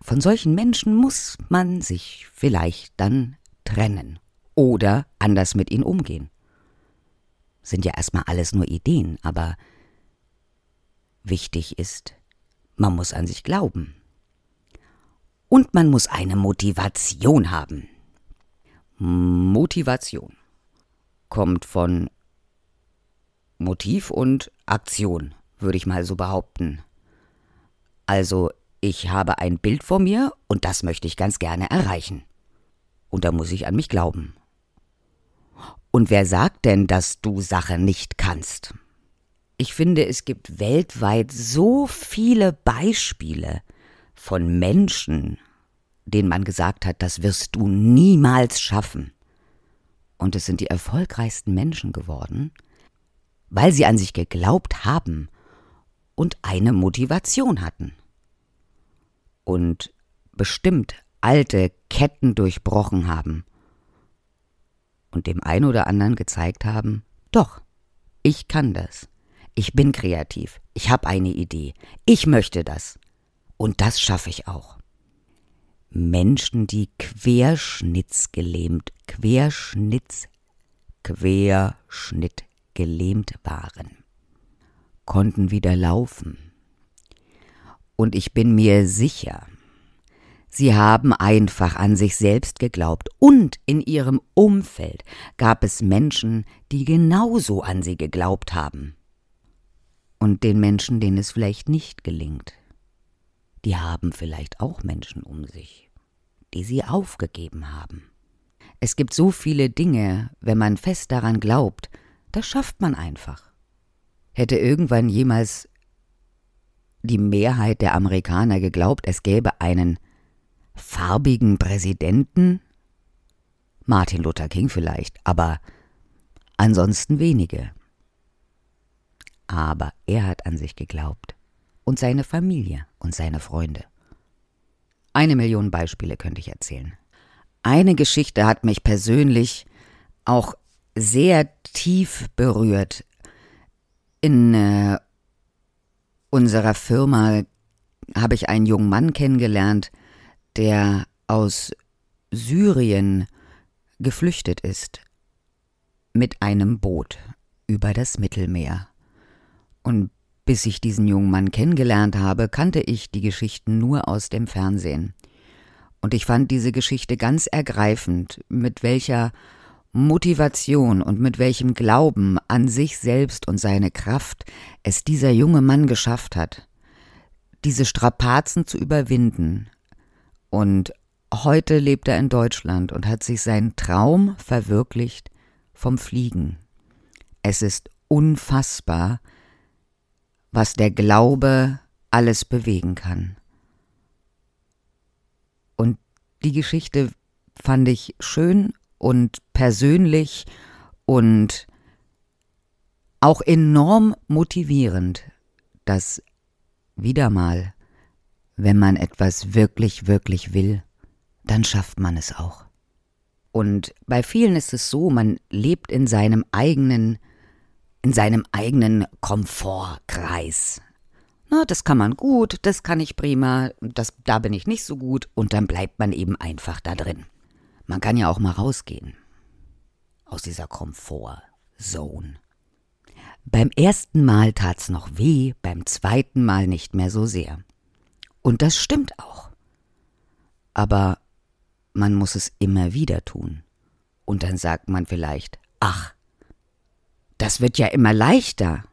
von 0.02 0.22
solchen 0.22 0.54
Menschen 0.54 0.94
muss 0.94 1.36
man 1.50 1.82
sich 1.82 2.26
vielleicht 2.32 2.94
dann 2.96 3.36
trennen 3.64 4.18
oder 4.54 5.06
anders 5.18 5.54
mit 5.54 5.70
ihnen 5.70 5.84
umgehen. 5.84 6.30
Sind 7.62 7.84
ja 7.84 7.92
erstmal 7.94 8.22
alles 8.26 8.54
nur 8.54 8.66
Ideen, 8.66 9.18
aber 9.20 9.56
wichtig 11.22 11.78
ist, 11.78 12.14
man 12.76 12.96
muss 12.96 13.12
an 13.12 13.26
sich 13.26 13.44
glauben. 13.44 13.94
Und 15.48 15.74
man 15.74 15.90
muss 15.90 16.06
eine 16.06 16.36
Motivation 16.36 17.50
haben. 17.50 17.86
Motivation 18.96 20.39
kommt 21.30 21.64
von 21.64 22.10
Motiv 23.58 24.10
und 24.10 24.52
Aktion, 24.66 25.34
würde 25.58 25.78
ich 25.78 25.86
mal 25.86 26.04
so 26.04 26.16
behaupten. 26.16 26.82
Also, 28.06 28.50
ich 28.80 29.10
habe 29.10 29.38
ein 29.38 29.58
Bild 29.58 29.82
vor 29.82 29.98
mir 29.98 30.32
und 30.46 30.64
das 30.64 30.82
möchte 30.82 31.06
ich 31.06 31.16
ganz 31.16 31.38
gerne 31.38 31.70
erreichen. 31.70 32.22
Und 33.08 33.24
da 33.24 33.32
muss 33.32 33.52
ich 33.52 33.66
an 33.66 33.76
mich 33.76 33.88
glauben. 33.88 34.34
Und 35.90 36.10
wer 36.10 36.26
sagt 36.26 36.64
denn, 36.66 36.86
dass 36.86 37.20
du 37.20 37.40
Sache 37.40 37.78
nicht 37.78 38.18
kannst? 38.18 38.74
Ich 39.56 39.74
finde, 39.74 40.06
es 40.06 40.24
gibt 40.24 40.60
weltweit 40.60 41.32
so 41.32 41.86
viele 41.86 42.52
Beispiele, 42.52 43.62
von 44.20 44.58
Menschen, 44.58 45.38
denen 46.04 46.28
man 46.28 46.44
gesagt 46.44 46.84
hat, 46.84 47.02
das 47.02 47.22
wirst 47.22 47.56
du 47.56 47.68
niemals 47.68 48.60
schaffen. 48.60 49.12
Und 50.20 50.36
es 50.36 50.44
sind 50.44 50.60
die 50.60 50.66
erfolgreichsten 50.66 51.54
Menschen 51.54 51.92
geworden, 51.92 52.52
weil 53.48 53.72
sie 53.72 53.86
an 53.86 53.96
sich 53.96 54.12
geglaubt 54.12 54.84
haben 54.84 55.30
und 56.14 56.36
eine 56.42 56.74
Motivation 56.74 57.62
hatten. 57.62 57.94
Und 59.44 59.94
bestimmt 60.32 60.94
alte 61.22 61.72
Ketten 61.88 62.34
durchbrochen 62.34 63.08
haben 63.08 63.46
und 65.10 65.26
dem 65.26 65.42
einen 65.42 65.64
oder 65.64 65.86
anderen 65.86 66.16
gezeigt 66.16 66.66
haben, 66.66 67.02
doch, 67.32 67.62
ich 68.22 68.46
kann 68.46 68.74
das. 68.74 69.08
Ich 69.54 69.72
bin 69.72 69.90
kreativ. 69.90 70.60
Ich 70.74 70.90
habe 70.90 71.08
eine 71.08 71.30
Idee. 71.30 71.72
Ich 72.04 72.26
möchte 72.26 72.62
das. 72.62 72.98
Und 73.56 73.80
das 73.80 73.98
schaffe 73.98 74.28
ich 74.28 74.46
auch. 74.46 74.79
Menschen, 75.92 76.68
die 76.68 76.88
querschnittsgelähmt, 77.00 78.92
querschnitts, 79.08 80.28
querschnittgelähmt 81.02 83.34
waren, 83.42 83.90
konnten 85.04 85.50
wieder 85.50 85.74
laufen. 85.74 86.38
Und 87.96 88.14
ich 88.14 88.32
bin 88.32 88.54
mir 88.54 88.86
sicher, 88.86 89.48
sie 90.48 90.76
haben 90.76 91.12
einfach 91.12 91.74
an 91.74 91.96
sich 91.96 92.16
selbst 92.16 92.60
geglaubt 92.60 93.08
und 93.18 93.56
in 93.66 93.80
ihrem 93.80 94.20
Umfeld 94.34 95.02
gab 95.38 95.64
es 95.64 95.82
Menschen, 95.82 96.44
die 96.70 96.84
genauso 96.84 97.62
an 97.62 97.82
sie 97.82 97.96
geglaubt 97.96 98.54
haben. 98.54 98.94
Und 100.20 100.44
den 100.44 100.60
Menschen, 100.60 101.00
denen 101.00 101.18
es 101.18 101.32
vielleicht 101.32 101.68
nicht 101.68 102.04
gelingt, 102.04 102.52
die 103.64 103.76
haben 103.76 104.12
vielleicht 104.12 104.60
auch 104.60 104.82
Menschen 104.82 105.22
um 105.22 105.44
sich, 105.44 105.90
die 106.54 106.64
sie 106.64 106.84
aufgegeben 106.84 107.72
haben. 107.72 108.10
Es 108.80 108.96
gibt 108.96 109.12
so 109.12 109.30
viele 109.30 109.68
Dinge, 109.68 110.30
wenn 110.40 110.58
man 110.58 110.76
fest 110.76 111.12
daran 111.12 111.40
glaubt, 111.40 111.90
das 112.32 112.46
schafft 112.46 112.80
man 112.80 112.94
einfach. 112.94 113.50
Hätte 114.32 114.56
irgendwann 114.56 115.08
jemals 115.08 115.68
die 117.02 117.18
Mehrheit 117.18 117.82
der 117.82 117.94
Amerikaner 117.94 118.60
geglaubt, 118.60 119.06
es 119.06 119.22
gäbe 119.22 119.60
einen 119.60 119.98
farbigen 120.74 121.58
Präsidenten? 121.58 122.60
Martin 123.84 124.22
Luther 124.22 124.48
King 124.48 124.68
vielleicht, 124.68 125.18
aber 125.24 125.60
ansonsten 126.56 127.18
wenige. 127.18 127.72
Aber 129.46 129.92
er 130.06 130.26
hat 130.26 130.46
an 130.46 130.56
sich 130.56 130.76
geglaubt 130.76 131.34
und 131.84 131.98
seine 131.98 132.24
Familie 132.24 132.86
und 132.98 133.14
seine 133.14 133.40
Freunde. 133.40 133.84
Eine 135.12 135.36
Million 135.36 135.70
Beispiele 135.70 136.16
könnte 136.16 136.40
ich 136.40 136.48
erzählen. 136.48 136.92
Eine 137.62 137.94
Geschichte 137.94 138.46
hat 138.46 138.64
mich 138.64 138.82
persönlich 138.84 139.66
auch 140.24 140.54
sehr 140.94 141.48
tief 141.62 142.28
berührt. 142.36 143.04
In 144.20 144.54
äh, 144.54 144.98
unserer 146.30 146.74
Firma 146.74 147.42
habe 148.14 148.34
ich 148.34 148.48
einen 148.48 148.66
jungen 148.66 148.88
Mann 148.88 149.12
kennengelernt, 149.12 149.90
der 150.56 151.06
aus 151.26 151.72
Syrien 152.30 153.26
geflüchtet 153.98 154.60
ist 154.60 155.00
mit 156.12 156.40
einem 156.40 156.80
Boot 156.80 157.18
über 157.66 157.92
das 157.92 158.18
Mittelmeer. 158.18 158.88
Und 159.82 160.10
bis 160.44 160.66
ich 160.66 160.80
diesen 160.80 161.06
jungen 161.06 161.30
Mann 161.30 161.50
kennengelernt 161.50 162.16
habe, 162.16 162.48
kannte 162.48 162.80
ich 162.80 163.10
die 163.10 163.20
Geschichten 163.20 163.78
nur 163.78 164.08
aus 164.08 164.28
dem 164.28 164.46
Fernsehen. 164.46 165.14
Und 166.00 166.14
ich 166.14 166.26
fand 166.26 166.50
diese 166.50 166.72
Geschichte 166.72 167.16
ganz 167.16 167.46
ergreifend, 167.46 168.40
mit 168.48 168.82
welcher 168.82 169.32
Motivation 169.92 171.02
und 171.02 171.20
mit 171.20 171.38
welchem 171.38 171.74
Glauben 171.74 172.38
an 172.48 172.68
sich 172.68 172.98
selbst 172.98 173.48
und 173.48 173.58
seine 173.58 173.90
Kraft 173.90 174.44
es 174.82 175.04
dieser 175.04 175.30
junge 175.30 175.60
Mann 175.60 175.86
geschafft 175.86 176.36
hat, 176.36 176.68
diese 177.64 177.84
Strapazen 177.84 178.66
zu 178.66 178.78
überwinden. 178.78 179.68
Und 180.48 180.92
heute 181.34 181.78
lebt 181.78 182.08
er 182.08 182.18
in 182.18 182.28
Deutschland 182.28 182.92
und 182.92 183.06
hat 183.06 183.22
sich 183.22 183.42
seinen 183.42 183.74
Traum 183.76 184.36
verwirklicht 184.38 185.30
vom 185.74 185.98
Fliegen. 185.98 186.56
Es 187.42 187.62
ist 187.62 187.90
unfassbar, 188.08 189.20
was 190.52 190.74
der 190.74 190.90
Glaube 190.90 191.80
alles 192.10 192.44
bewegen 192.44 192.94
kann. 192.94 193.36
Und 195.76 195.98
die 196.42 196.52
Geschichte 196.52 197.10
fand 197.60 197.88
ich 197.88 198.14
schön 198.20 198.72
und 198.98 199.38
persönlich 199.52 200.46
und 201.06 201.66
auch 203.20 203.40
enorm 203.42 204.14
motivierend, 204.28 205.24
dass 205.84 206.22
wieder 206.96 207.30
mal, 207.30 207.74
wenn 208.56 208.78
man 208.78 208.96
etwas 208.96 209.54
wirklich, 209.54 210.06
wirklich 210.06 210.52
will, 210.52 210.82
dann 211.44 211.64
schafft 211.64 212.00
man 212.00 212.16
es 212.16 212.34
auch. 212.34 212.64
Und 213.52 213.94
bei 214.06 214.22
vielen 214.22 214.56
ist 214.56 214.72
es 214.72 214.90
so, 214.90 215.10
man 215.10 215.38
lebt 215.50 215.90
in 215.90 216.06
seinem 216.06 216.44
eigenen 216.52 217.18
in 218.02 218.12
seinem 218.12 218.44
eigenen 218.52 219.06
Komfortkreis. 219.20 220.80
Na, 221.50 221.64
das 221.64 221.84
kann 221.84 221.98
man 221.98 222.14
gut, 222.14 222.58
das 222.62 222.82
kann 222.82 223.00
ich 223.00 223.16
prima, 223.16 223.70
das, 223.80 224.12
da 224.24 224.38
bin 224.38 224.52
ich 224.52 224.66
nicht 224.66 224.84
so 224.84 224.96
gut 224.96 225.28
und 225.34 225.52
dann 225.52 225.66
bleibt 225.66 225.98
man 225.98 226.12
eben 226.12 226.36
einfach 226.36 226.80
da 226.80 226.94
drin. 226.94 227.26
Man 227.86 228.00
kann 228.00 228.16
ja 228.16 228.28
auch 228.28 228.38
mal 228.38 228.52
rausgehen 228.52 229.14
aus 230.24 230.42
dieser 230.42 230.68
Komfortzone. 230.68 232.36
Beim 233.44 233.70
ersten 233.76 234.24
Mal 234.24 234.52
tat's 234.52 234.88
noch 234.90 235.08
weh, 235.18 235.54
beim 235.60 235.86
zweiten 235.86 236.44
Mal 236.44 236.68
nicht 236.68 236.94
mehr 236.94 237.10
so 237.10 237.26
sehr. 237.26 237.58
Und 238.42 238.62
das 238.62 238.76
stimmt 238.76 239.18
auch. 239.18 239.50
Aber 240.72 241.18
man 241.92 242.14
muss 242.14 242.36
es 242.36 242.52
immer 242.58 242.92
wieder 242.92 243.24
tun. 243.24 243.64
Und 244.24 244.44
dann 244.44 244.56
sagt 244.56 244.88
man 244.88 245.06
vielleicht, 245.06 245.58
ach, 245.80 246.14
das 247.40 247.60
wird 247.60 247.78
ja 247.78 247.86
immer 247.86 248.12
leichter. 248.12 248.84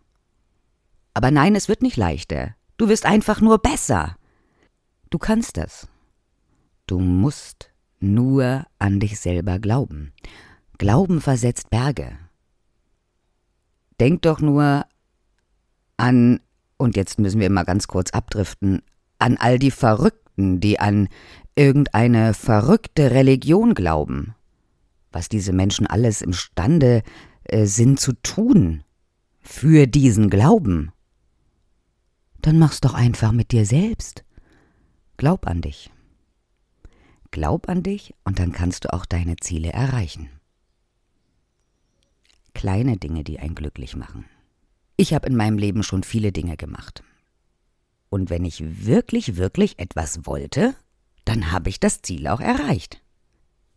Aber 1.13 1.31
nein, 1.31 1.55
es 1.55 1.67
wird 1.67 1.81
nicht 1.81 1.97
leichter. 1.97 2.55
Du 2.77 2.87
wirst 2.87 3.05
einfach 3.05 3.41
nur 3.41 3.57
besser. 3.57 4.17
Du 5.09 5.17
kannst 5.17 5.57
das. 5.57 5.87
Du 6.85 6.99
musst 6.99 7.71
nur 7.99 8.65
an 8.79 8.99
dich 8.99 9.19
selber 9.19 9.59
glauben. 9.59 10.13
Glauben 10.77 11.19
versetzt 11.19 11.69
Berge. 11.69 12.17
Denk 13.99 14.21
doch 14.21 14.39
nur 14.39 14.85
an, 15.97 16.39
und 16.77 16.95
jetzt 16.95 17.19
müssen 17.19 17.41
wir 17.41 17.49
mal 17.49 17.65
ganz 17.65 17.87
kurz 17.87 18.11
abdriften, 18.11 18.81
an 19.19 19.35
all 19.37 19.59
die 19.59 19.71
Verrückten, 19.71 20.61
die 20.61 20.79
an 20.79 21.09
irgendeine 21.55 22.33
verrückte 22.33 23.11
Religion 23.11 23.73
glauben. 23.73 24.35
Was 25.11 25.27
diese 25.27 25.51
Menschen 25.51 25.87
alles 25.87 26.21
imstande 26.21 27.01
äh, 27.47 27.65
Sinn 27.65 27.97
zu 27.97 28.13
tun 28.13 28.83
für 29.41 29.87
diesen 29.87 30.29
Glauben, 30.29 30.91
dann 32.41 32.59
mach's 32.59 32.81
doch 32.81 32.93
einfach 32.93 33.31
mit 33.31 33.51
dir 33.51 33.65
selbst. 33.65 34.23
Glaub 35.17 35.47
an 35.47 35.61
dich. 35.61 35.89
Glaub 37.31 37.69
an 37.69 37.83
dich 37.83 38.13
und 38.23 38.39
dann 38.39 38.51
kannst 38.51 38.85
du 38.85 38.93
auch 38.93 39.05
deine 39.05 39.35
Ziele 39.37 39.71
erreichen. 39.73 40.29
Kleine 42.53 42.97
Dinge, 42.97 43.23
die 43.23 43.39
einen 43.39 43.55
glücklich 43.55 43.95
machen. 43.95 44.25
Ich 44.95 45.13
habe 45.13 45.27
in 45.27 45.35
meinem 45.35 45.57
Leben 45.57 45.83
schon 45.83 46.03
viele 46.03 46.31
Dinge 46.31 46.57
gemacht. 46.57 47.03
Und 48.09 48.29
wenn 48.29 48.45
ich 48.45 48.85
wirklich, 48.85 49.35
wirklich 49.35 49.77
etwas 49.79 50.25
wollte, 50.25 50.75
dann 51.25 51.51
habe 51.51 51.69
ich 51.69 51.79
das 51.79 52.01
Ziel 52.01 52.27
auch 52.27 52.39
erreicht. 52.39 53.01